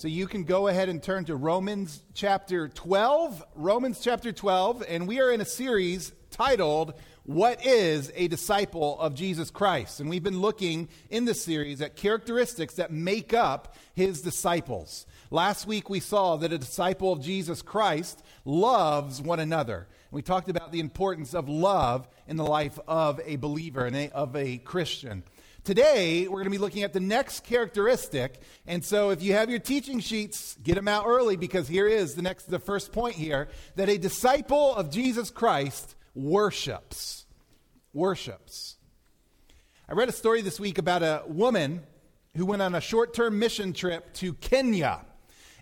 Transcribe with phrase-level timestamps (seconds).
[0.00, 3.44] So you can go ahead and turn to Romans chapter 12.
[3.54, 6.94] Romans chapter 12, and we are in a series titled,
[7.24, 10.00] What is a Disciple of Jesus Christ?
[10.00, 15.04] And we've been looking in this series at characteristics that make up his disciples.
[15.30, 19.86] Last week we saw that a disciple of Jesus Christ loves one another.
[20.10, 24.10] We talked about the importance of love in the life of a believer and a,
[24.12, 25.24] of a Christian.
[25.70, 28.40] Today, we're going to be looking at the next characteristic.
[28.66, 32.16] And so, if you have your teaching sheets, get them out early because here is
[32.16, 37.24] the next, the first point here that a disciple of Jesus Christ worships.
[37.92, 38.78] Worships.
[39.88, 41.82] I read a story this week about a woman
[42.34, 45.06] who went on a short term mission trip to Kenya.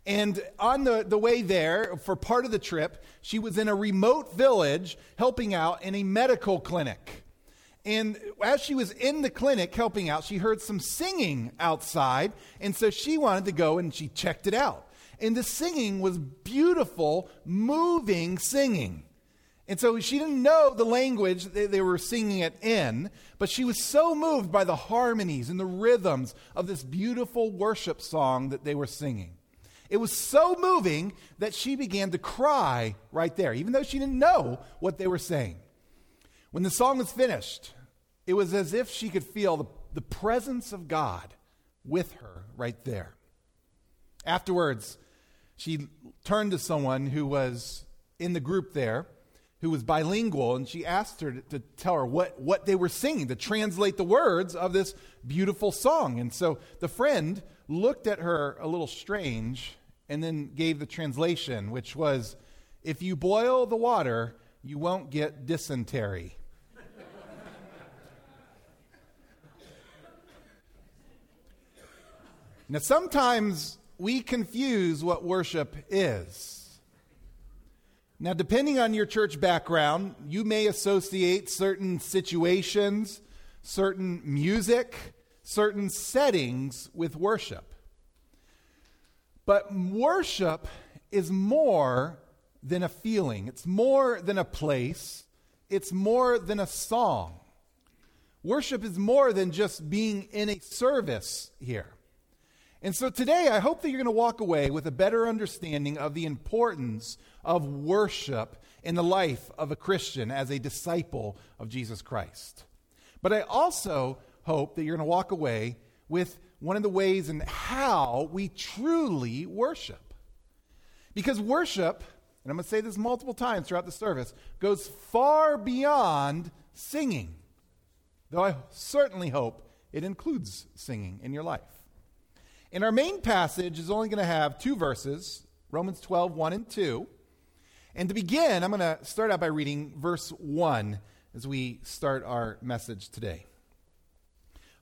[0.06, 3.74] And on the, the way there, for part of the trip, she was in a
[3.74, 7.24] remote village helping out in a medical clinic.
[7.88, 12.34] And as she was in the clinic helping out, she heard some singing outside.
[12.60, 14.86] And so she wanted to go and she checked it out.
[15.18, 19.04] And the singing was beautiful, moving singing.
[19.66, 23.82] And so she didn't know the language they were singing it in, but she was
[23.82, 28.74] so moved by the harmonies and the rhythms of this beautiful worship song that they
[28.74, 29.38] were singing.
[29.88, 34.18] It was so moving that she began to cry right there, even though she didn't
[34.18, 35.56] know what they were saying.
[36.50, 37.72] When the song was finished,
[38.28, 41.34] it was as if she could feel the, the presence of God
[41.82, 43.14] with her right there.
[44.26, 44.98] Afterwards,
[45.56, 45.88] she
[46.24, 47.86] turned to someone who was
[48.18, 49.06] in the group there,
[49.62, 52.90] who was bilingual, and she asked her to, to, tell her what, what they were
[52.90, 54.94] singing, to translate the words of this
[55.26, 56.20] beautiful song.
[56.20, 61.70] And so the friend looked at her a little strange and then gave the translation,
[61.70, 62.36] which was
[62.82, 66.36] If you boil the water, you won't get dysentery.
[72.70, 76.80] Now, sometimes we confuse what worship is.
[78.20, 83.22] Now, depending on your church background, you may associate certain situations,
[83.62, 84.94] certain music,
[85.42, 87.72] certain settings with worship.
[89.46, 90.68] But worship
[91.10, 92.18] is more
[92.62, 95.24] than a feeling, it's more than a place,
[95.70, 97.40] it's more than a song.
[98.42, 101.94] Worship is more than just being in a service here.
[102.80, 105.98] And so today, I hope that you're going to walk away with a better understanding
[105.98, 111.68] of the importance of worship in the life of a Christian as a disciple of
[111.68, 112.64] Jesus Christ.
[113.20, 115.76] But I also hope that you're going to walk away
[116.08, 120.14] with one of the ways and how we truly worship.
[121.14, 122.04] Because worship,
[122.44, 127.34] and I'm going to say this multiple times throughout the service, goes far beyond singing.
[128.30, 131.77] Though I certainly hope it includes singing in your life.
[132.72, 136.68] And our main passage is only going to have two verses Romans 12, 1 and
[136.68, 137.06] 2.
[137.94, 140.98] And to begin, I'm going to start out by reading verse 1
[141.34, 143.44] as we start our message today.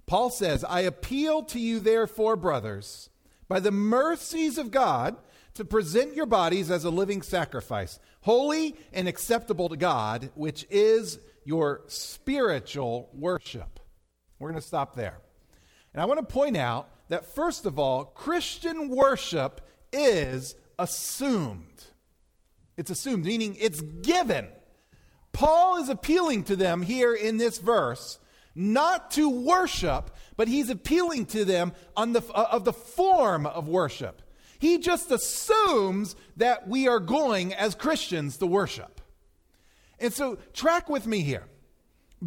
[0.07, 3.11] Paul says, I appeal to you, therefore, brothers,
[3.49, 5.17] by the mercies of God,
[5.55, 11.19] to present your bodies as a living sacrifice, holy and acceptable to God, which is
[11.45, 13.81] your spiritual worship.
[14.39, 15.19] We're going to stop there.
[15.95, 19.61] And I want to point out that, first of all, Christian worship
[19.93, 21.85] is assumed.
[22.77, 24.49] It's assumed, meaning it's given.
[25.33, 28.19] Paul is appealing to them here in this verse
[28.57, 33.69] not to worship, but he's appealing to them on the, uh, of the form of
[33.69, 34.23] worship.
[34.59, 39.03] He just assumes that we are going as Christians to worship.
[39.99, 41.45] And so, track with me here.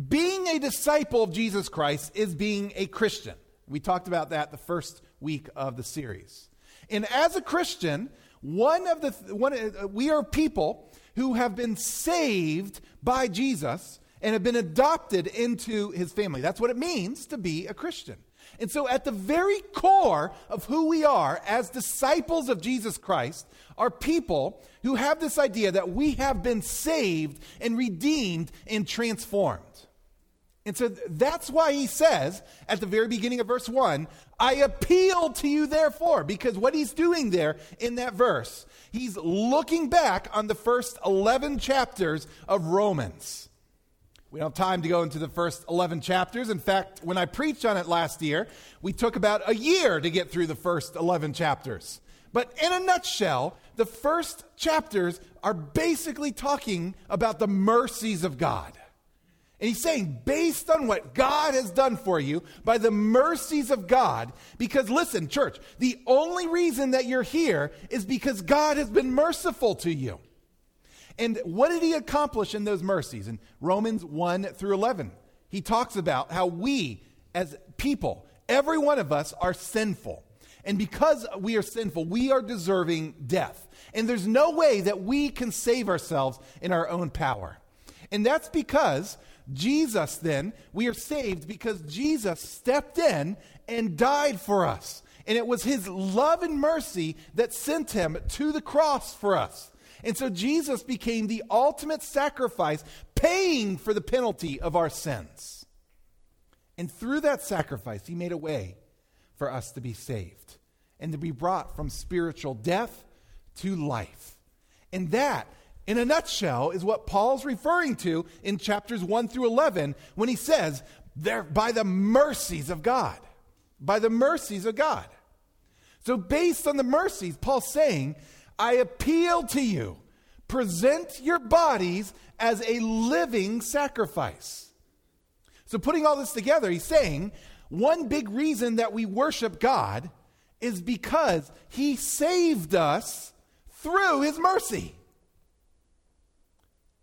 [0.07, 3.33] Being a disciple of Jesus Christ is being a Christian.
[3.69, 6.49] We talked about that the first week of the series.
[6.89, 8.09] And as a Christian,
[8.41, 14.33] one of the one uh, we are people who have been saved by Jesus and
[14.33, 16.41] have been adopted into his family.
[16.41, 18.17] That's what it means to be a Christian.
[18.59, 23.47] And so, at the very core of who we are as disciples of Jesus Christ
[23.77, 29.63] are people who have this idea that we have been saved and redeemed and transformed.
[30.65, 34.07] And so that's why he says at the very beginning of verse 1,
[34.39, 39.89] I appeal to you, therefore, because what he's doing there in that verse, he's looking
[39.89, 43.49] back on the first 11 chapters of Romans.
[44.31, 46.49] We don't have time to go into the first 11 chapters.
[46.49, 48.47] In fact, when I preached on it last year,
[48.81, 51.99] we took about a year to get through the first 11 chapters.
[52.31, 58.78] But in a nutshell, the first chapters are basically talking about the mercies of God.
[59.59, 63.87] And he's saying, based on what God has done for you, by the mercies of
[63.87, 69.13] God, because listen, church, the only reason that you're here is because God has been
[69.13, 70.19] merciful to you.
[71.17, 73.27] And what did he accomplish in those mercies?
[73.27, 75.11] In Romans 1 through 11,
[75.49, 77.03] he talks about how we,
[77.35, 80.23] as people, every one of us, are sinful.
[80.63, 83.67] And because we are sinful, we are deserving death.
[83.93, 87.57] And there's no way that we can save ourselves in our own power.
[88.11, 89.17] And that's because
[89.53, 93.37] Jesus, then, we are saved because Jesus stepped in
[93.67, 95.03] and died for us.
[95.27, 99.71] And it was his love and mercy that sent him to the cross for us.
[100.03, 102.83] And so Jesus became the ultimate sacrifice,
[103.15, 105.65] paying for the penalty of our sins.
[106.77, 108.77] And through that sacrifice, he made a way
[109.35, 110.57] for us to be saved
[110.99, 113.03] and to be brought from spiritual death
[113.57, 114.37] to life.
[114.91, 115.47] And that
[115.89, 120.35] in a nutshell, is what Paul's referring to in chapters 1 through 11 when he
[120.35, 120.83] says,
[121.15, 123.19] "There by the mercies of God.
[123.81, 125.07] By the mercies of God.
[126.05, 128.17] So, based on the mercies, Paul's saying,
[128.59, 129.97] I appeal to you,
[130.47, 134.69] present your bodies as a living sacrifice.
[135.65, 137.31] So, putting all this together, he's saying,
[137.69, 140.11] one big reason that we worship God
[140.61, 143.33] is because he saved us
[143.81, 144.93] through his mercy.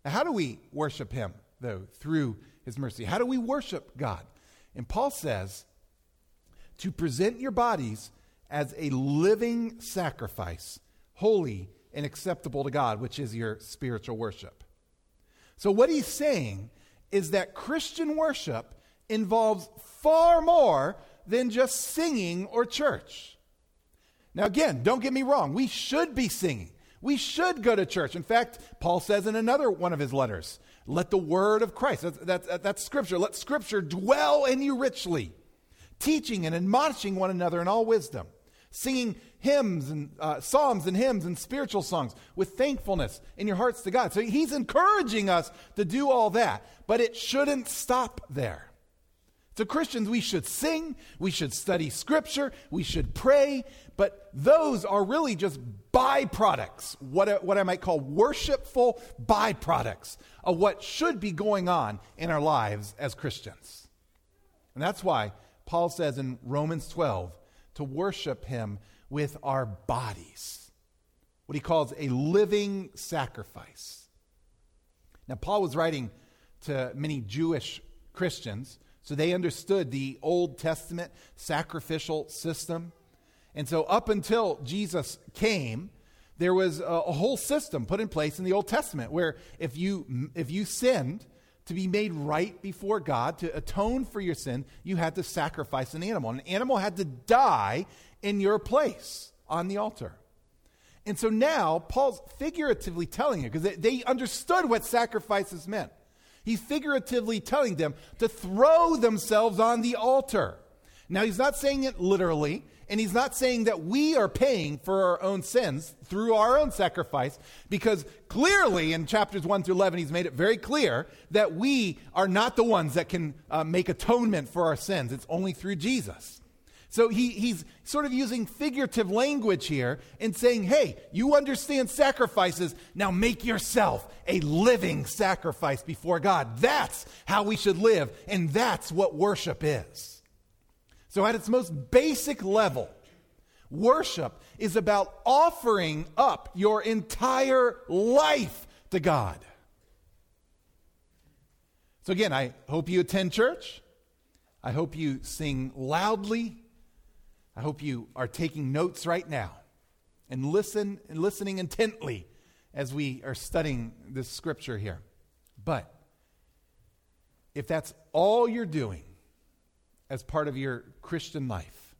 [0.07, 3.03] How do we worship him, though, through his mercy?
[3.03, 4.25] How do we worship God?
[4.75, 5.65] And Paul says,
[6.77, 8.11] to present your bodies
[8.49, 10.79] as a living sacrifice,
[11.13, 14.63] holy and acceptable to God, which is your spiritual worship.
[15.57, 16.69] So, what he's saying
[17.11, 18.75] is that Christian worship
[19.09, 19.69] involves
[20.01, 23.37] far more than just singing or church.
[24.33, 26.71] Now, again, don't get me wrong, we should be singing.
[27.01, 28.15] We should go to church.
[28.15, 32.01] In fact, Paul says in another one of his letters, let the word of Christ,
[32.01, 35.33] that's, that's, that's scripture, let scripture dwell in you richly,
[35.99, 38.25] teaching and admonishing one another in all wisdom,
[38.71, 43.81] singing hymns and uh, psalms and hymns and spiritual songs with thankfulness in your hearts
[43.81, 44.13] to God.
[44.13, 48.66] So he's encouraging us to do all that, but it shouldn't stop there.
[49.57, 53.63] So, Christians, we should sing, we should study scripture, we should pray,
[53.95, 55.59] but those are really just
[55.91, 62.29] byproducts, what, what I might call worshipful byproducts of what should be going on in
[62.29, 63.87] our lives as Christians.
[64.75, 65.31] And that's why
[65.65, 67.35] Paul says in Romans 12
[67.75, 68.77] to worship him
[69.09, 70.69] with our bodies,
[71.47, 74.07] what he calls a living sacrifice.
[75.27, 76.11] Now, Paul was writing
[76.65, 77.81] to many Jewish
[78.13, 78.77] Christians
[79.07, 82.91] so they understood the Old Testament sacrificial system.
[83.55, 85.91] And so, up until Jesus came,
[86.39, 89.77] there was a, a, whole system put in place in the Old Testament where if
[89.77, 91.25] you, if you sinned,
[91.67, 95.93] to be made right before God, to atone for your sin, you had to sacrifice
[95.93, 96.31] an animal.
[96.31, 97.85] An animal had to die
[98.21, 100.17] in your place on the altar.
[101.05, 105.93] And so now, Paul's figuratively telling you, because they, they understood what sacrifices meant.
[106.47, 110.55] He's figuratively telling them to throw themselves on the altar.
[111.09, 115.03] Now, he's not saying it literally, and he's not saying that we are paying for
[115.03, 117.37] our own sins through our own sacrifice,
[117.69, 122.29] because clearly in chapters 1 through 11, he's made it very clear that we are
[122.29, 125.11] not the ones that can uh, make atonement for our sins.
[125.11, 126.39] It's only through Jesus.
[126.89, 132.75] So he, he's sort of using figurative language here and saying, hey, you understand sacrifices,
[132.95, 136.59] now make yourself a living sacrifice before God.
[136.59, 140.21] That's how we should live, and that's what worship is.
[141.09, 142.89] So, at its most basic level,
[143.69, 149.39] worship is about offering up your entire life to God.
[152.03, 153.81] So, again, I hope you attend church.
[154.63, 156.57] I hope you sing loudly
[157.57, 159.51] I hope you are taking notes right now
[160.29, 162.27] and listen and listening intently
[162.71, 164.99] as we are studying this scripture here.
[165.65, 165.91] But
[167.55, 169.01] if that's all you're doing
[170.07, 171.95] as part of your Christian life,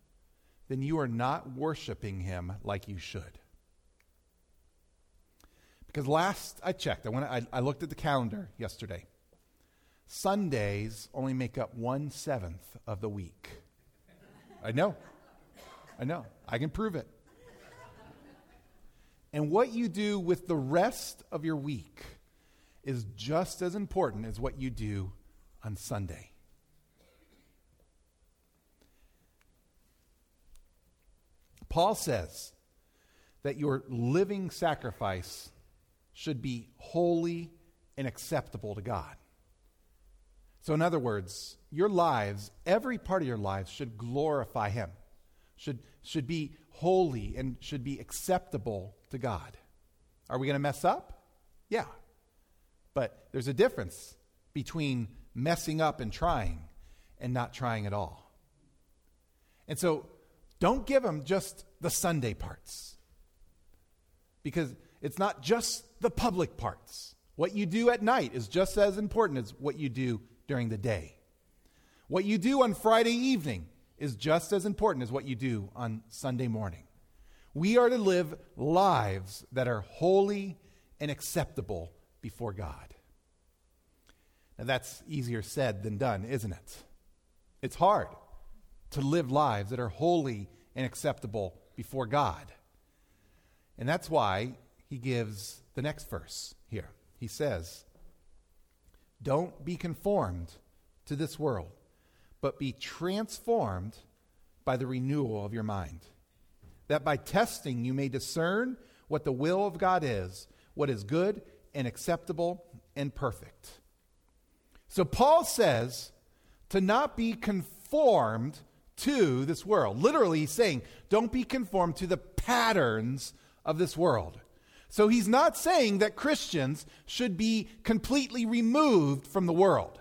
[0.68, 3.40] then you are not worshiping him like you should.
[5.88, 9.08] Because last I checked, I, went, I, I looked at the calendar yesterday.
[10.06, 13.50] Sundays only make up one seventh of the week.
[14.64, 14.96] I know.
[16.00, 16.26] I know.
[16.48, 17.08] I can prove it.
[19.34, 22.04] And what you do with the rest of your week
[22.84, 25.12] is just as important as what you do
[25.64, 26.32] on Sunday.
[31.70, 32.54] Paul says
[33.44, 35.50] that your living sacrifice
[36.14, 37.52] should be holy
[37.98, 39.16] and acceptable to God.
[40.62, 44.90] So, in other words, your lives, every part of your lives, should glorify Him,
[45.58, 49.58] should, should be holy, and should be acceptable to God.
[50.30, 51.24] Are we going to mess up?
[51.70, 51.86] Yeah.
[52.94, 54.16] But there's a difference
[54.54, 56.62] between messing up and trying
[57.20, 58.32] and not trying at all.
[59.68, 60.08] And so
[60.60, 62.96] don't give them just the Sunday parts
[64.44, 67.16] because it's not just the public parts.
[67.36, 70.78] What you do at night is just as important as what you do during the
[70.78, 71.16] day.
[72.08, 76.04] What you do on Friday evening is just as important as what you do on
[76.10, 76.84] Sunday morning.
[77.54, 80.58] We are to live lives that are holy
[81.00, 82.94] and acceptable before God.
[84.58, 86.84] Now, that's easier said than done, isn't it?
[87.62, 88.08] It's hard
[88.92, 92.52] to live lives that are holy and acceptable before God.
[93.78, 94.54] And that's why
[94.90, 96.90] he gives the next verse here.
[97.20, 97.86] He says,
[99.22, 100.52] Don't be conformed
[101.06, 101.72] to this world,
[102.42, 103.98] but be transformed
[104.66, 106.02] by the renewal of your mind,
[106.88, 108.78] that by testing you may discern
[109.08, 111.42] what the will of God is, what is good
[111.74, 112.66] and acceptable
[112.96, 113.82] and perfect.
[114.88, 116.12] So Paul says
[116.70, 118.60] to not be conformed
[118.98, 120.02] to this world.
[120.02, 124.40] Literally, he's saying, don't be conformed to the patterns of this world.
[124.90, 130.00] So he's not saying that Christians should be completely removed from the world.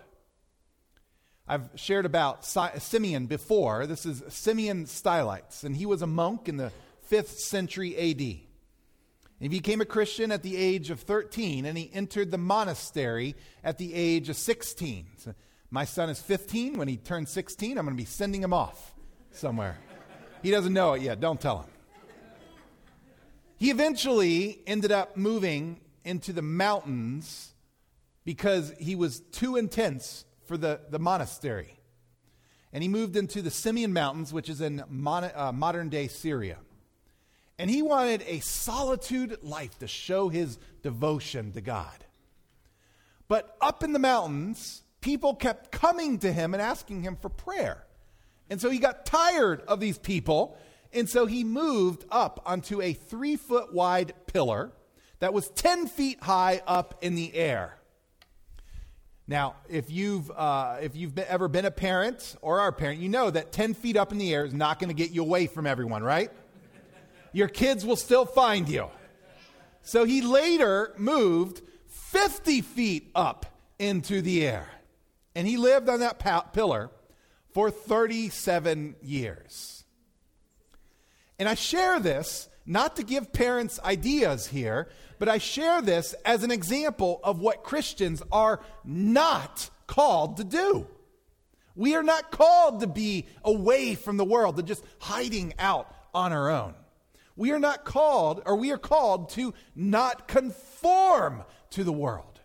[1.47, 3.87] I've shared about Simeon before.
[3.87, 6.73] This is Simeon Stylites, and he was a monk in the
[7.09, 8.19] 5th century AD.
[9.39, 13.77] He became a Christian at the age of 13, and he entered the monastery at
[13.77, 15.05] the age of 16.
[15.17, 15.35] So
[15.69, 16.77] my son is 15.
[16.77, 18.93] When he turns 16, I'm going to be sending him off
[19.31, 19.77] somewhere.
[20.43, 21.21] he doesn't know it yet.
[21.21, 21.69] Don't tell him.
[23.57, 27.53] He eventually ended up moving into the mountains
[28.25, 31.77] because he was too intense for the, the monastery.
[32.73, 36.57] And he moved into the Simeon Mountains, which is in mon- uh, modern day Syria.
[37.59, 42.05] And he wanted a solitude life to show his devotion to God.
[43.27, 47.83] But up in the mountains, people kept coming to him and asking him for prayer.
[48.49, 50.57] And so he got tired of these people.
[50.93, 54.71] And so he moved up onto a three foot wide pillar
[55.19, 57.76] that was 10 feet high up in the air.
[59.27, 63.01] Now, if you've, uh, if you've been, ever been a parent or are a parent,
[63.01, 65.21] you know that 10 feet up in the air is not going to get you
[65.21, 66.31] away from everyone, right?
[67.33, 68.87] Your kids will still find you.
[69.81, 73.45] So he later moved 50 feet up
[73.77, 74.69] into the air.
[75.35, 76.89] And he lived on that pa- pillar
[77.53, 79.83] for 37 years.
[81.37, 86.43] And I share this not to give parents ideas here, but I share this as
[86.43, 90.85] an example of what Christians are not called to do.
[91.75, 96.33] We are not called to be away from the world, to just hiding out on
[96.33, 96.73] our own.
[97.35, 102.41] We are not called, or we are called to not conform to the world.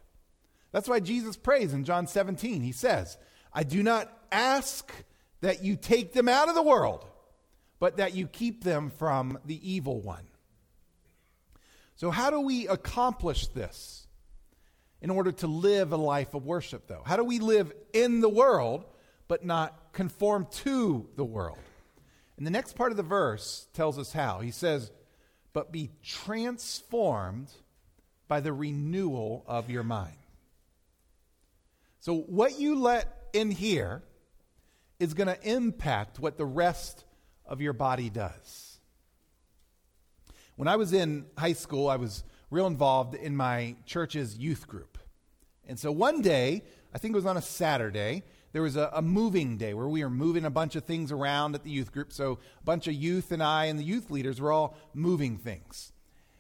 [0.70, 2.60] That's why Jesus prays in John 17.
[2.62, 3.18] He says,
[3.52, 4.92] I do not ask
[5.40, 7.06] that you take them out of the world,
[7.82, 10.22] but that you keep them from the evil one.
[11.96, 14.06] So, how do we accomplish this
[15.00, 17.02] in order to live a life of worship, though?
[17.04, 18.84] How do we live in the world,
[19.26, 21.58] but not conform to the world?
[22.36, 24.38] And the next part of the verse tells us how.
[24.38, 24.92] He says,
[25.52, 27.50] But be transformed
[28.28, 30.14] by the renewal of your mind.
[31.98, 34.04] So, what you let in here
[35.00, 37.06] is going to impact what the rest
[37.52, 38.78] of your body does.
[40.56, 44.97] When I was in high school, I was real involved in my church's youth group.
[45.68, 49.02] And so one day, I think it was on a Saturday, there was a, a,
[49.02, 52.12] moving day where we were moving a bunch of things around at the youth group.
[52.12, 55.92] So a bunch of youth and I and the youth leaders were all moving things.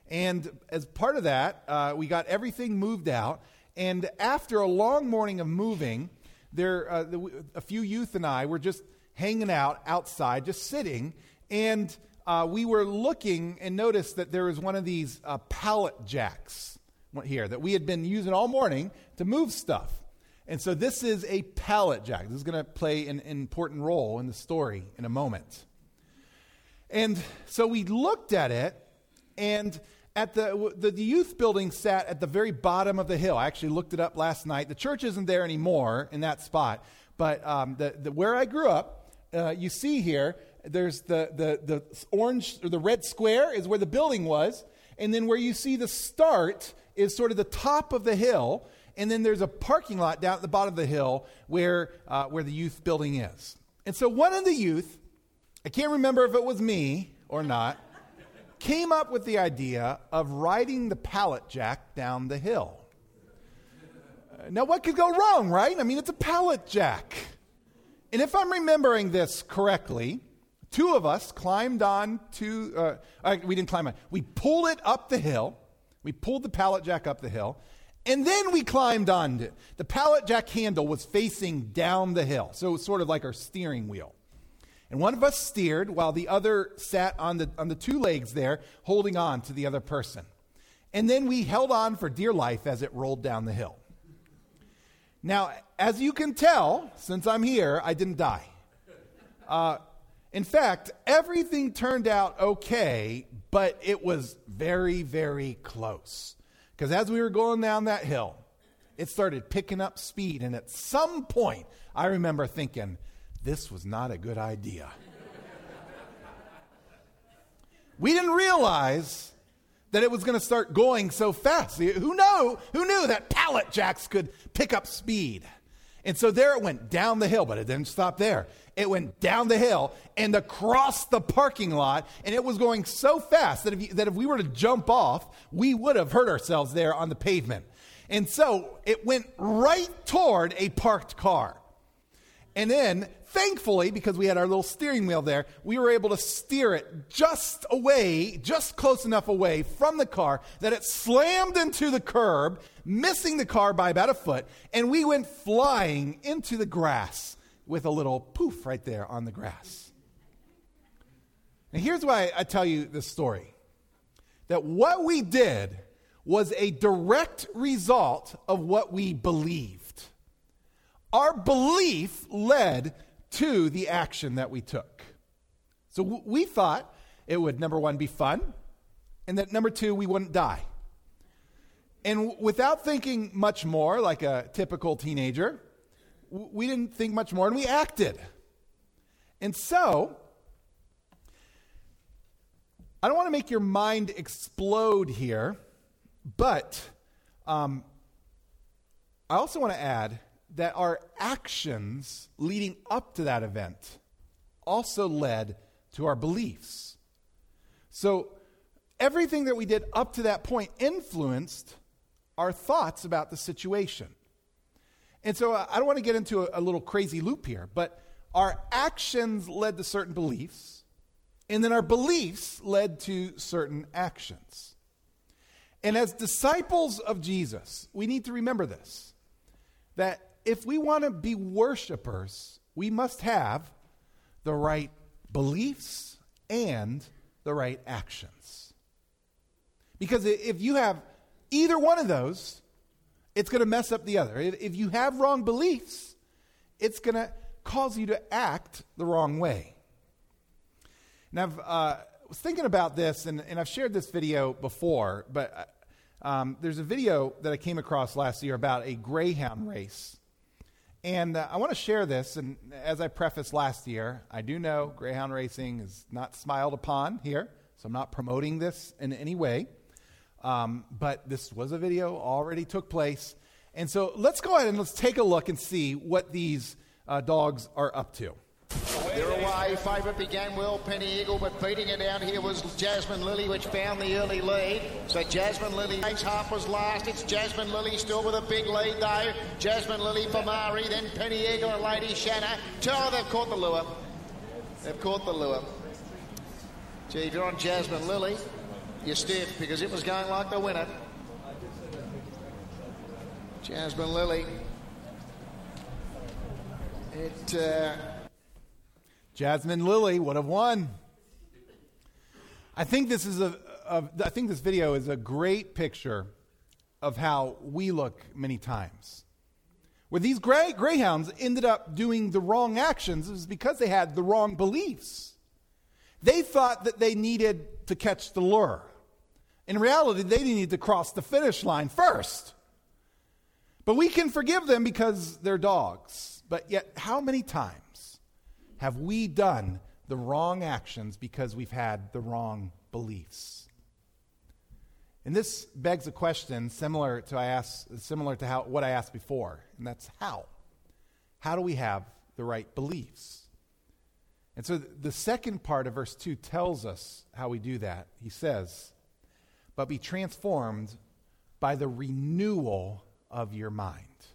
[0.08, 3.42] And as part of that, uh, we got everything moved out.
[3.76, 6.08] And after a long morning of moving,
[6.54, 8.82] there, uh, the, a few youth and I were just
[9.14, 11.14] hanging out outside, just sitting,
[11.50, 11.94] and
[12.26, 16.78] uh, we were looking and noticed that there was one of these uh, pallet jacks
[17.24, 19.90] here that we had been using all morning to move stuff.
[20.48, 22.28] And so this is a pallet jack.
[22.28, 25.66] This is going to play an, an important role in the story in a moment.
[26.90, 28.76] And so we looked at it,
[29.38, 29.78] and
[30.14, 33.38] at the, the, the, youth building sat at the very bottom of the hill.
[33.38, 34.68] I actually looked it up last night.
[34.68, 36.84] The church isn't there anymore in that spot.
[37.16, 39.01] But um, the, the, where I grew up,
[39.34, 43.78] uh, you see here, there's the, the, the orange or the red square is where
[43.78, 44.64] the building was.
[44.98, 48.66] And then where you see the start is sort of the top of the hill.
[48.96, 52.24] and then there's a parking lot down at the bottom of the hill where, uh,
[52.24, 53.56] where the youth building is.
[53.86, 54.98] And so one of the youth,
[55.64, 57.78] I can't remember if it was me or not,
[58.58, 62.78] came up with the idea of riding the pallet jack down the hill.
[64.50, 65.78] Now, what could go wrong, right?
[65.78, 67.14] I mean, it's a pallet jack.
[68.12, 70.20] And if I'm remembering this correctly,
[70.70, 74.80] two of us climbed on to, uh, uh, we didn't climb on, we pulled it
[74.84, 75.56] up the hill.
[76.02, 77.58] We pulled the pallet jack up the hill.
[78.04, 79.54] And then we climbed on it.
[79.76, 82.50] The pallet jack handle was facing down the hill.
[82.52, 84.14] So it was sort of like our steering wheel.
[84.90, 88.34] And one of us steered while the other sat on the, on the two legs
[88.34, 90.26] there, holding on to the other person.
[90.92, 93.78] And then we held on for dear life as it rolled down the hill.
[95.22, 98.46] Now, as you can tell, since I'm here, I didn't die.
[99.48, 99.78] Uh,
[100.32, 106.34] in fact, everything turned out okay, but it was very, very close.
[106.76, 108.36] Because as we were going down that hill,
[108.96, 110.42] it started picking up speed.
[110.42, 112.98] And at some point, I remember thinking,
[113.44, 114.90] this was not a good idea.
[117.98, 119.32] we didn't realize
[119.92, 121.78] that it was going to start going so fast.
[121.78, 122.58] Who knew?
[122.72, 125.44] Who knew that pallet jacks could pick up speed?
[126.04, 128.48] And so there it went down the hill, but it didn't stop there.
[128.74, 133.20] It went down the hill and across the parking lot, and it was going so
[133.20, 136.28] fast that if, you, that if we were to jump off, we would have hurt
[136.28, 137.64] ourselves there on the pavement.
[138.08, 141.56] And so it went right toward a parked car.
[142.56, 146.18] And then Thankfully, because we had our little steering wheel there, we were able to
[146.18, 151.90] steer it just away, just close enough away from the car that it slammed into
[151.90, 156.66] the curb, missing the car by about a foot, and we went flying into the
[156.66, 159.90] grass with a little poof right there on the grass.
[161.72, 163.54] And here's why I tell you this story
[164.48, 165.78] that what we did
[166.26, 170.02] was a direct result of what we believed.
[171.14, 172.94] Our belief led
[173.32, 175.02] to the action that we took.
[175.90, 176.94] So we thought
[177.26, 178.54] it would, number one, be fun,
[179.26, 180.62] and that number two, we wouldn't die.
[182.04, 185.60] And w- without thinking much more, like a typical teenager,
[186.30, 188.18] w- we didn't think much more and we acted.
[189.40, 190.16] And so,
[193.02, 195.56] I don't want to make your mind explode here,
[196.36, 196.80] but
[197.46, 197.84] um,
[199.28, 200.18] I also want to add
[200.56, 203.98] that our actions leading up to that event
[204.66, 205.56] also led
[205.92, 206.96] to our beliefs.
[207.90, 208.32] So
[209.00, 211.76] everything that we did up to that point influenced
[212.38, 214.08] our thoughts about the situation.
[215.24, 218.00] And so I don't want to get into a, a little crazy loop here, but
[218.34, 220.84] our actions led to certain beliefs,
[221.48, 224.74] and then our beliefs led to certain actions.
[225.84, 229.14] And as disciples of Jesus, we need to remember this
[229.96, 233.70] that if we want to be worshipers, we must have
[234.44, 234.90] the right
[235.30, 236.16] beliefs
[236.50, 237.04] and
[237.44, 238.74] the right actions.
[239.98, 241.00] Because if you have
[241.50, 242.60] either one of those,
[243.34, 244.38] it's going to mess up the other.
[244.38, 246.16] If you have wrong beliefs,
[246.78, 247.32] it's going to
[247.64, 249.74] cause you to act the wrong way.
[251.30, 251.96] And I've uh,
[252.32, 255.76] was thinking about this, and, and I've shared this video before, but
[256.22, 260.16] um, there's a video that I came across last year about a greyhound race
[261.04, 262.36] and uh, I want to share this.
[262.36, 267.20] And as I prefaced last year, I do know Greyhound Racing is not smiled upon
[267.22, 269.66] here, so I'm not promoting this in any way.
[270.44, 273.34] Um, but this was a video, already took place.
[273.74, 276.76] And so let's go ahead and let's take a look and see what these
[277.08, 278.34] uh, dogs are up to.
[279.14, 279.76] They're away.
[279.76, 284.00] Favourite began well, Penny Eagle, but beating it out here was Jasmine Lily, which found
[284.00, 284.80] the early lead.
[285.06, 287.08] So Jasmine Lily, Ace was last.
[287.08, 289.32] It's Jasmine Lily still with a big lead, though.
[289.58, 292.56] Jasmine Lily for Mari, then Penny Eagle and Lady Shanna.
[292.88, 293.84] Oh, they've caught the lure.
[294.82, 295.62] They've caught the lure.
[297.10, 298.36] Gee, if you're on Jasmine Lily,
[299.04, 300.86] you're stiff because it was going like the winner.
[303.62, 304.46] Jasmine Lily.
[307.12, 307.54] It.
[307.54, 307.94] Uh,
[309.34, 310.90] Jasmine Lily would have won.
[312.76, 316.26] I think this is a, a I think this video is a great picture
[317.00, 319.24] of how we look many times.
[320.08, 324.22] Where these gray, greyhounds ended up doing the wrong actions is because they had the
[324.22, 325.32] wrong beliefs.
[326.22, 328.82] They thought that they needed to catch the lure.
[329.66, 332.52] In reality, they needed to cross the finish line first.
[333.84, 336.42] But we can forgive them because they're dogs.
[336.48, 337.81] But yet, how many times
[338.82, 343.68] have we done the wrong actions because we've had the wrong beliefs?
[345.24, 349.12] And this begs a question similar to, I asked, similar to how, what I asked
[349.12, 350.46] before, and that's how.
[351.38, 353.42] How do we have the right beliefs?
[354.56, 358.08] And so the second part of verse 2 tells us how we do that.
[358.20, 358.92] He says,
[359.76, 360.96] But be transformed
[361.60, 364.26] by the renewal of your mind,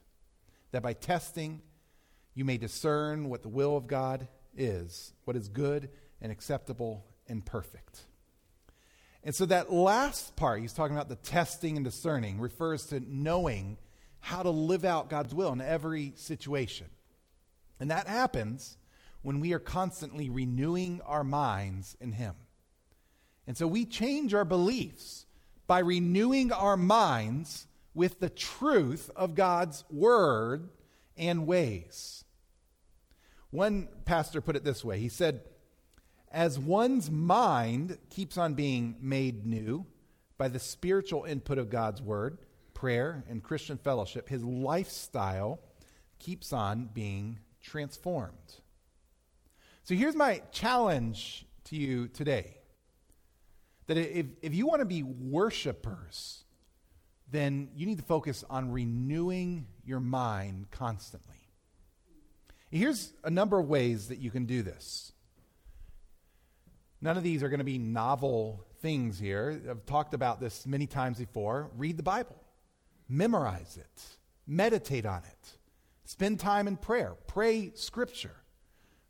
[0.72, 1.62] that by testing
[2.34, 5.90] you may discern what the will of God is, what is good
[6.22, 8.02] and acceptable and perfect.
[9.24, 13.78] And so that last part, he's talking about the testing and discerning, refers to knowing
[14.20, 16.88] how to live out God's will in every situation.
[17.80, 18.78] And that happens
[19.22, 22.36] when we are constantly renewing our minds in Him.
[23.46, 25.26] And so we change our beliefs
[25.68, 30.70] by renewing our minds with the truth of God's word
[31.18, 32.24] and ways.
[33.58, 35.42] One pastor put it this way he said,
[36.32, 39.88] As one's mind keeps on being made new
[40.38, 42.38] by the spiritual input of God's word,
[42.76, 45.60] prayer, and Christian fellowship, his lifestyle
[46.20, 48.62] keeps on being transformed.
[49.86, 52.58] So here's my challenge to you today
[53.88, 56.44] that if, if you want to be worshipers,
[57.32, 61.37] then you need to focus on renewing your mind constantly.
[62.70, 65.14] Here's a number of ways that you can do this.
[67.02, 69.62] None of these are going to be novel things here.
[69.70, 71.70] I've talked about this many times before.
[71.78, 72.36] Read the Bible,
[73.08, 74.04] memorize it,
[74.46, 75.58] meditate on it,
[76.06, 78.36] spend time in prayer, pray scripture.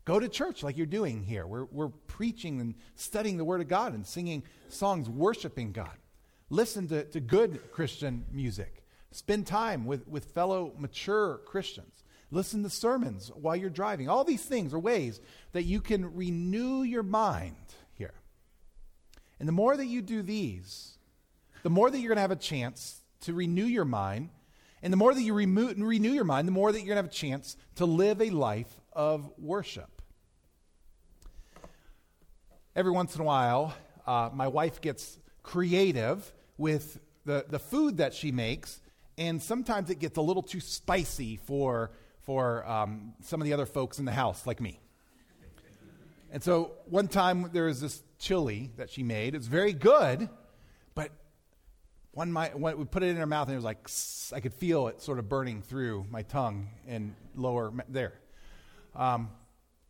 [0.06, 1.46] Go to church like you're doing here.
[1.46, 5.98] We're, we're preaching and studying the Word of God and singing songs, worshiping God.
[6.50, 8.86] Listen to, to good Christian music.
[9.12, 12.04] Spend time with, with fellow mature Christians.
[12.30, 14.10] Listen to sermons while you're driving.
[14.10, 15.22] All these things are ways
[15.54, 17.56] that you can renew your mind
[17.94, 18.13] here.
[19.40, 20.98] And the more that you do these,
[21.63, 24.30] the more that you're going to have a chance to renew your mind.
[24.82, 27.04] And the more that you remo- renew your mind, the more that you're going to
[27.04, 29.98] have a chance to live a life of worship
[32.78, 33.74] every once in a while,
[34.06, 38.80] uh, my wife gets creative with the, the food that she makes,
[39.18, 41.90] and sometimes it gets a little too spicy for,
[42.28, 44.82] for um, some of the other folks in the house, like me.
[46.30, 49.34] And so one time there was this chili that she made.
[49.34, 50.28] It's very good,
[50.94, 51.12] but
[52.12, 53.90] when, my, when we put it in her mouth, and it was like,
[54.36, 58.20] I could feel it sort of burning through my tongue and lower there.
[58.94, 59.30] Um,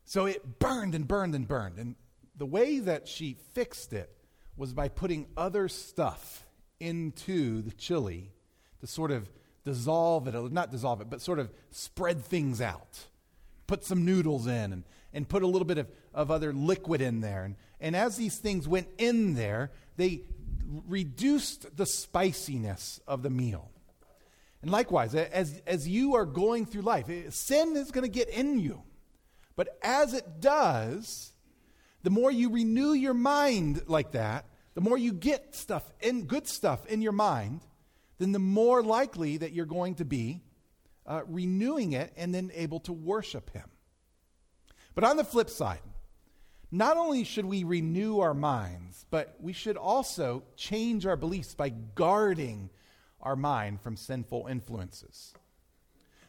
[0.05, 1.79] so it burned and burned and burned.
[1.79, 1.95] And
[2.35, 4.15] the way that she fixed it
[4.55, 6.45] was by putting other stuff
[6.79, 8.31] into the chili
[8.81, 9.27] to sort of
[9.67, 13.05] dissolve it, not dissolve it, but sort of spread things out.
[13.67, 17.19] Put some noodles in and, and put a little bit of, of other liquid in
[17.21, 17.43] there.
[17.43, 20.21] And, and as these things went in there, they
[20.87, 23.69] reduced the spiciness of the meal.
[24.61, 28.29] And likewise, as, as you are going through life, eh, sin is going to get
[28.29, 28.83] in you.
[29.55, 31.33] But as it does,
[32.03, 36.47] the more you renew your mind like that, the more you get stuff in good
[36.47, 37.61] stuff in your mind,
[38.17, 40.41] then the more likely that you're going to be
[41.05, 43.69] uh, renewing it and then able to worship Him.
[44.95, 45.79] But on the flip side,
[46.71, 51.69] not only should we renew our minds, but we should also change our beliefs by
[51.69, 52.69] guarding
[53.21, 55.33] our mind from sinful influences.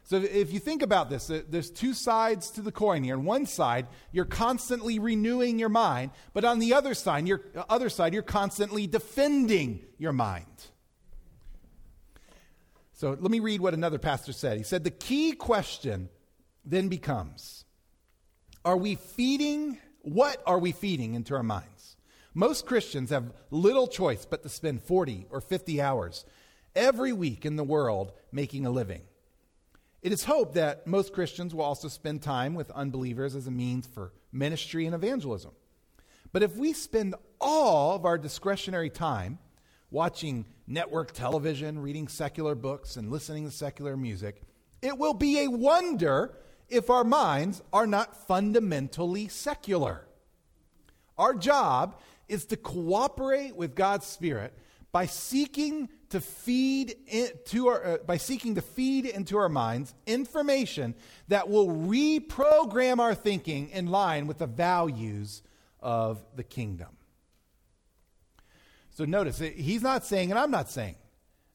[0.04, 3.14] So if you think about this, there's two sides to the coin here.
[3.14, 7.90] On one side, you're constantly renewing your mind, but on the other side, you're, other
[7.90, 10.46] side, you're constantly defending your mind.
[12.98, 14.58] So let me read what another pastor said.
[14.58, 16.08] He said, The key question
[16.64, 17.64] then becomes
[18.64, 21.96] Are we feeding, what are we feeding into our minds?
[22.34, 26.24] Most Christians have little choice but to spend 40 or 50 hours
[26.74, 29.02] every week in the world making a living.
[30.02, 33.86] It is hoped that most Christians will also spend time with unbelievers as a means
[33.86, 35.52] for ministry and evangelism.
[36.32, 39.38] But if we spend all of our discretionary time
[39.90, 44.42] watching network television, reading secular books, and listening to secular music,
[44.82, 46.34] it will be a wonder
[46.68, 50.06] if our minds are not fundamentally secular.
[51.16, 51.98] Our job
[52.28, 54.52] is to cooperate with God's Spirit
[54.92, 60.94] by seeking to feed into our, uh, by seeking to feed into our minds information
[61.28, 65.42] that will reprogram our thinking in line with the values
[65.80, 66.97] of the kingdom.
[68.98, 70.96] So notice, he's not saying, and I'm not saying,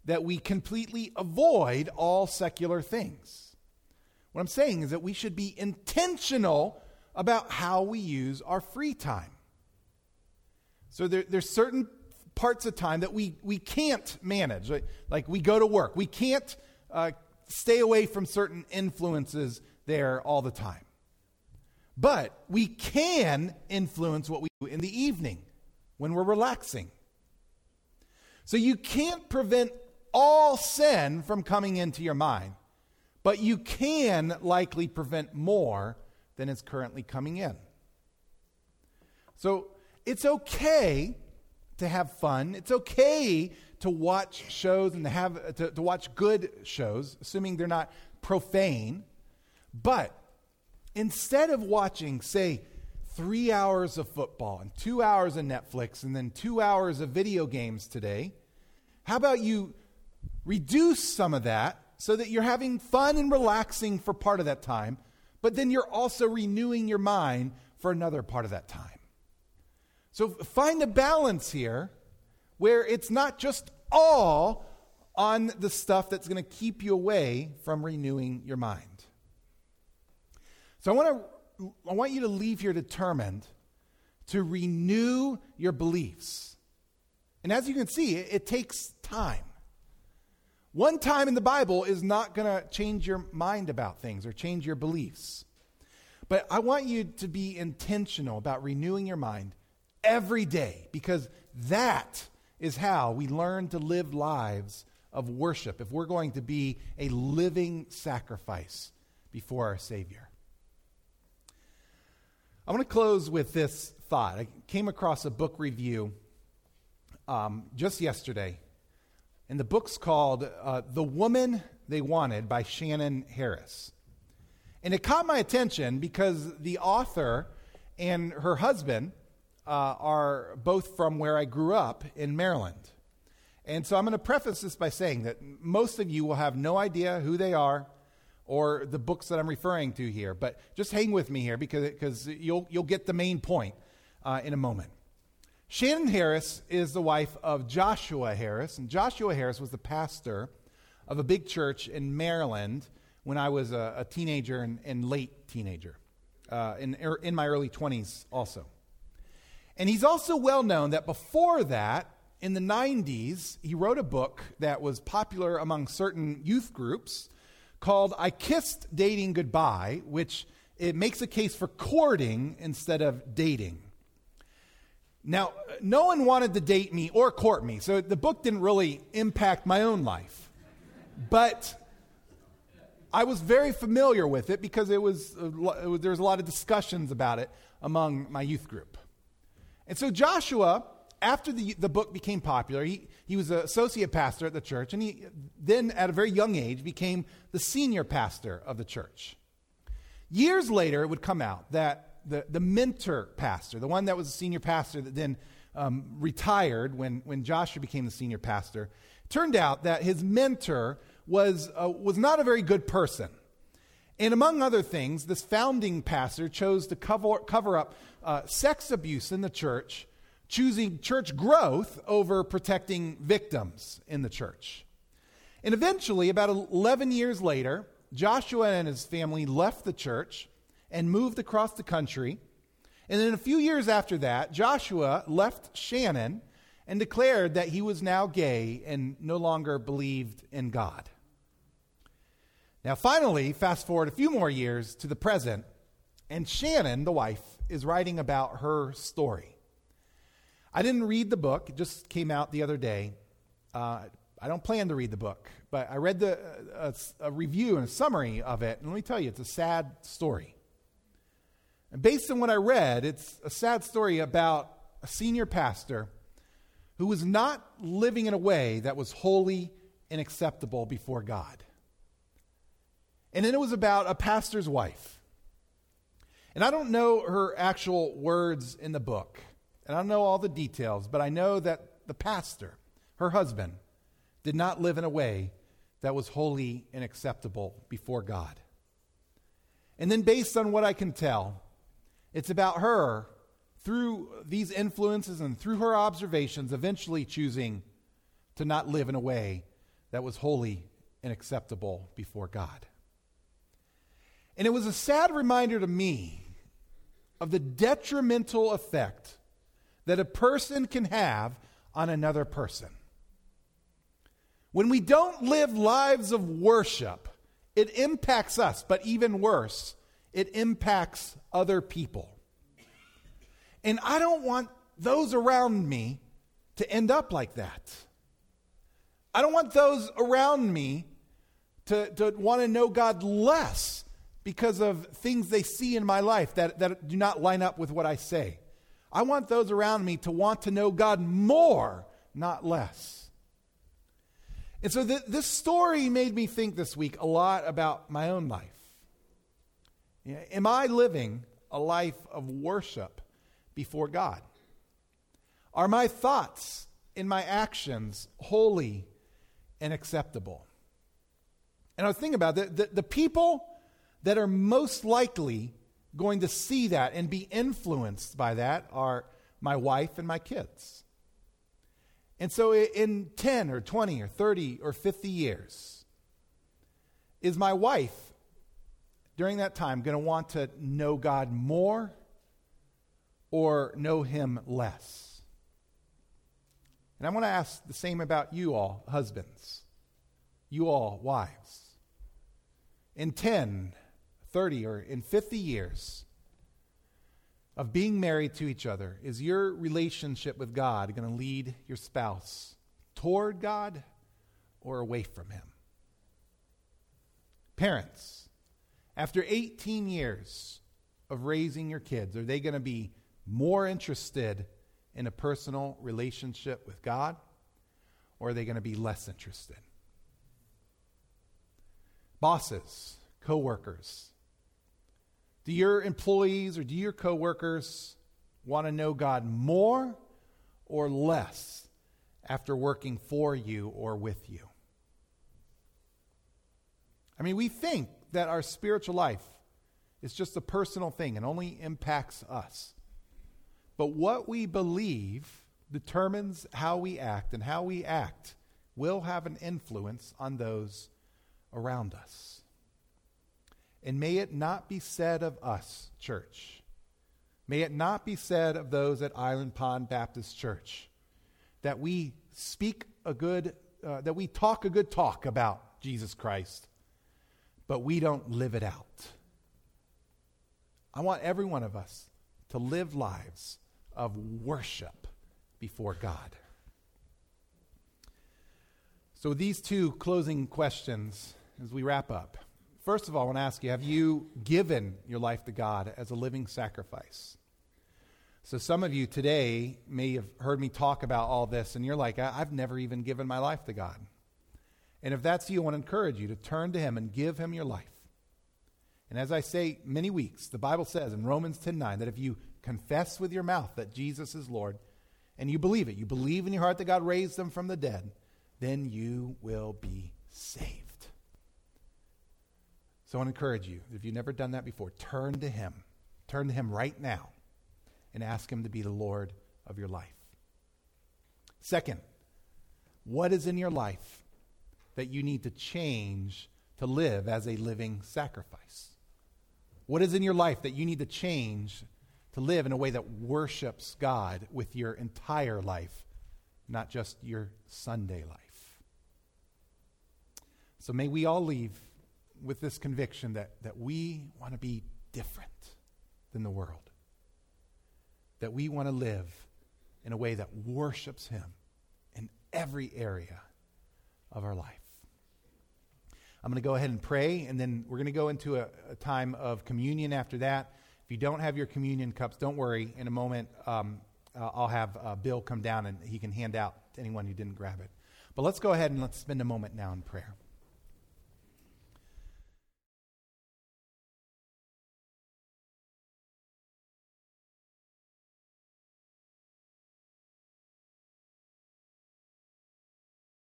[0.05, 3.57] that we completely avoid all secular things.
[4.31, 6.81] What I'm saying is that we should be intentional
[7.13, 9.31] about how we use our free time.
[10.89, 11.89] So there, there's certain
[12.33, 14.69] parts of time that we, we can't manage.
[14.69, 16.55] Like, like we go to work, we can't
[16.89, 17.11] uh,
[17.49, 20.85] stay away from certain influences there all the time.
[21.97, 25.39] But we can influence what we do in the evening
[25.97, 26.89] when we're relaxing.
[28.45, 29.71] So you can't prevent
[30.13, 32.53] all sin from coming into your mind,
[33.23, 35.97] but you can likely prevent more
[36.35, 37.55] than is currently coming in.
[39.35, 39.67] So
[40.05, 41.17] it's okay
[41.77, 42.55] to have fun.
[42.55, 47.67] It's okay to watch shows and to have to, to watch good shows, assuming they're
[47.67, 49.03] not profane.
[49.73, 50.15] But
[50.95, 52.61] instead of watching, say,
[53.15, 57.45] three hours of football and two hours of Netflix and then two hours of video
[57.45, 58.33] games today,
[59.03, 59.73] how about you
[60.45, 64.61] reduce some of that so that you're having fun and relaxing for part of that
[64.61, 64.97] time,
[65.41, 68.99] but then you're also renewing your mind for another part of that time?
[70.11, 71.91] So find a balance here
[72.57, 74.65] where it's not just all
[75.15, 79.05] on the stuff that's going to keep you away from renewing your mind.
[80.79, 83.45] So I want to I want you to leave here determined
[84.27, 86.55] to renew your beliefs.
[87.43, 89.43] And as you can see, it, it takes time.
[90.71, 94.33] One time in the Bible is not going to change your mind about things or
[94.33, 95.45] change your beliefs.
[96.29, 99.53] But I want you to be intentional about renewing your mind
[100.03, 101.29] every day because
[101.67, 102.27] that
[102.59, 107.09] is how we learn to live lives of worship if we're going to be a
[107.09, 108.91] living sacrifice
[109.31, 110.22] before our Savior.
[112.65, 114.39] I want to close with this thought.
[114.39, 116.13] I came across a book review
[117.27, 118.57] um, just yesterday,
[119.49, 123.91] and the book's called uh, The Woman They Wanted by Shannon Harris.
[124.81, 127.47] And it caught my attention because the author
[127.99, 129.11] and her husband
[129.67, 132.91] uh, are both from where I grew up in Maryland.
[133.65, 136.55] And so I'm going to preface this by saying that most of you will have
[136.55, 137.87] no idea who they are
[138.45, 140.33] or the books that I'm referring to here.
[140.33, 143.75] But just hang with me here because, because you'll, you'll get the main point
[144.23, 144.89] uh, in a moment.
[145.67, 148.77] Shannon Harris is the wife of Joshua Harris.
[148.77, 150.49] And Joshua Harris was the pastor
[151.07, 152.85] of a big church in Maryland
[153.23, 155.97] when I was a, a teenager and, and, late teenager,
[156.49, 158.65] uh, in, er, in my early 20s also.
[159.77, 162.09] And he's also well known that before that,
[162.41, 167.29] in the 90s, he wrote a book that was popular among certain youth groups
[167.83, 173.77] called I Kissed Dating Goodbye, which it makes a case for courting instead of dating.
[175.21, 179.01] Now, no one wanted to date me or court me, so the book didn't really
[179.11, 180.49] impact my own life.
[181.29, 181.77] But
[183.13, 187.11] I was very familiar with it because it was, there was a lot of discussions
[187.11, 187.49] about it
[187.81, 188.97] among my youth group.
[189.89, 190.85] And so Joshua,
[191.23, 194.93] after the, the book became popular, he, he was an associate pastor at the church,
[194.93, 195.25] and he
[195.59, 199.37] then, at a very young age, became the senior pastor of the church.
[200.29, 204.27] Years later, it would come out that the, the mentor pastor, the one that was
[204.27, 205.37] a senior pastor that then
[205.75, 208.89] um, retired when, when Joshua became the senior pastor,
[209.29, 213.29] turned out that his mentor was, uh, was not a very good person.
[214.19, 219.31] And among other things, this founding pastor chose to cover, cover up uh, sex abuse
[219.31, 220.07] in the church,
[220.47, 224.85] choosing church growth over protecting victims in the church.
[225.63, 230.49] And eventually, about 11 years later, Joshua and his family left the church
[230.91, 232.37] and moved across the country.
[233.09, 236.41] And then a few years after that, Joshua left Shannon
[236.87, 241.09] and declared that he was now gay and no longer believed in God.
[242.83, 245.63] Now, finally, fast forward a few more years to the present,
[246.29, 249.52] and Shannon, the wife, is writing about her story.
[250.73, 253.13] I didn't read the book, it just came out the other day.
[253.73, 254.03] Uh,
[254.41, 256.37] I don't plan to read the book, but I read the,
[256.75, 259.39] uh, a, a review and a summary of it, and let me tell you, it's
[259.39, 260.55] a sad story.
[261.91, 264.71] And based on what I read, it's a sad story about
[265.03, 266.09] a senior pastor
[266.97, 269.71] who was not living in a way that was holy
[270.09, 271.63] and acceptable before God.
[273.31, 275.19] And then it was about a pastor's wife.
[276.55, 279.39] And I don't know her actual words in the book,
[279.85, 282.77] and I don't know all the details, but I know that the pastor,
[283.15, 283.73] her husband,
[284.43, 285.51] did not live in a way
[286.01, 288.59] that was holy and acceptable before God.
[289.99, 291.61] And then, based on what I can tell,
[292.33, 293.27] it's about her,
[293.83, 297.83] through these influences and through her observations, eventually choosing
[298.55, 299.63] to not live in a way
[300.11, 300.83] that was holy
[301.21, 302.85] and acceptable before God.
[304.55, 306.45] And it was a sad reminder to me
[307.41, 309.37] of the detrimental effect
[310.05, 311.53] that a person can have
[311.93, 312.89] on another person.
[314.71, 317.29] When we don't live lives of worship,
[317.75, 319.95] it impacts us, but even worse,
[320.33, 322.29] it impacts other people.
[323.83, 326.19] And I don't want those around me
[326.77, 327.95] to end up like that.
[329.33, 331.05] I don't want those around me
[331.85, 334.05] to, to want to know God less
[334.43, 337.91] because of things they see in my life that, that do not line up with
[337.91, 338.59] what I say.
[339.13, 343.29] I want those around me to want to know God more, not less.
[344.81, 348.49] And so th- this story made me think this week a lot about my own
[348.49, 348.65] life.
[350.25, 353.21] You know, am I living a life of worship
[353.75, 354.41] before God?
[355.75, 359.05] Are my thoughts and my actions holy
[359.79, 360.65] and acceptable?
[361.97, 363.63] And I was thinking about it, the, the people
[364.23, 365.73] that are most likely
[366.15, 369.25] going to see that and be influenced by that are
[369.61, 371.03] my wife and my kids.
[372.39, 376.05] And so, in 10 or 20 or 30 or 50 years,
[377.41, 378.15] is my wife
[379.37, 382.13] during that time going to want to know God more
[383.51, 385.41] or know Him less?
[387.19, 389.83] And I want to ask the same about you all, husbands,
[390.69, 391.79] you all, wives.
[393.15, 393.93] In 10,
[394.53, 396.25] 30, or in 50 years
[397.75, 401.97] of being married to each other, is your relationship with God going to lead your
[401.97, 402.75] spouse
[403.15, 404.03] toward God
[404.79, 405.63] or away from Him?
[407.75, 408.47] Parents,
[409.17, 410.79] after 18 years
[411.29, 413.11] of raising your kids, are they going to be
[413.47, 414.67] more interested
[415.15, 417.35] in a personal relationship with God
[418.39, 419.77] or are they going to be less interested?
[422.39, 424.32] Bosses, coworkers,
[425.65, 428.15] do your employees or do your coworkers
[428.65, 430.15] want to know God more
[430.85, 431.87] or less
[432.47, 434.67] after working for you or with you?
[437.39, 439.43] I mean, we think that our spiritual life
[440.21, 442.93] is just a personal thing and only impacts us.
[443.97, 448.55] But what we believe determines how we act, and how we act
[448.95, 451.09] will have an influence on those
[451.71, 452.62] around us.
[454.03, 456.83] And may it not be said of us, church,
[457.67, 461.09] may it not be said of those at Island Pond Baptist Church
[461.83, 463.73] that we speak a good,
[464.05, 466.87] uh, that we talk a good talk about Jesus Christ,
[467.87, 469.27] but we don't live it out.
[471.13, 472.29] I want every one of us
[472.69, 473.77] to live lives
[474.15, 475.27] of worship
[475.79, 476.55] before God.
[479.35, 482.57] So, these two closing questions as we wrap up.
[483.03, 486.13] First of all, I want to ask you have you given your life to God
[486.15, 487.57] as a living sacrifice?
[488.63, 492.15] So, some of you today may have heard me talk about all this, and you're
[492.15, 494.15] like, I've never even given my life to God.
[495.21, 497.57] And if that's you, I want to encourage you to turn to Him and give
[497.57, 498.05] Him your life.
[499.29, 502.39] And as I say many weeks, the Bible says in Romans 10 9 that if
[502.39, 504.97] you confess with your mouth that Jesus is Lord,
[505.57, 507.97] and you believe it, you believe in your heart that God raised them from the
[507.97, 508.31] dead,
[508.79, 511.02] then you will be saved.
[513.33, 516.03] So I want to encourage you, if you've never done that before, turn to Him.
[516.47, 517.49] Turn to Him right now
[518.31, 519.53] and ask Him to be the Lord
[519.87, 520.35] of your life.
[521.81, 522.21] Second,
[523.23, 524.43] what is in your life
[525.15, 526.69] that you need to change
[526.99, 529.07] to live as a living sacrifice?
[530.05, 532.03] What is in your life that you need to change
[532.51, 536.23] to live in a way that worships God with your entire life,
[536.87, 538.99] not just your Sunday life?
[540.99, 541.99] So may we all leave
[542.63, 545.69] with this conviction that, that we want to be different
[546.53, 547.11] than the world,
[548.59, 549.49] that we want to live
[550.23, 551.65] in a way that worships Him
[552.35, 553.59] in every area
[554.51, 554.99] of our life.
[556.63, 558.87] I'm going to go ahead and pray, and then we're going to go into a,
[559.09, 560.93] a, time of communion after that.
[561.25, 563.13] If you don't have your communion cups, don't worry.
[563.17, 564.21] In a moment, um,
[564.55, 567.53] uh, I'll have uh, Bill come down and he can hand out to anyone who
[567.53, 568.09] didn't grab it.
[568.55, 570.55] But let's go ahead and let's spend a moment now in prayer.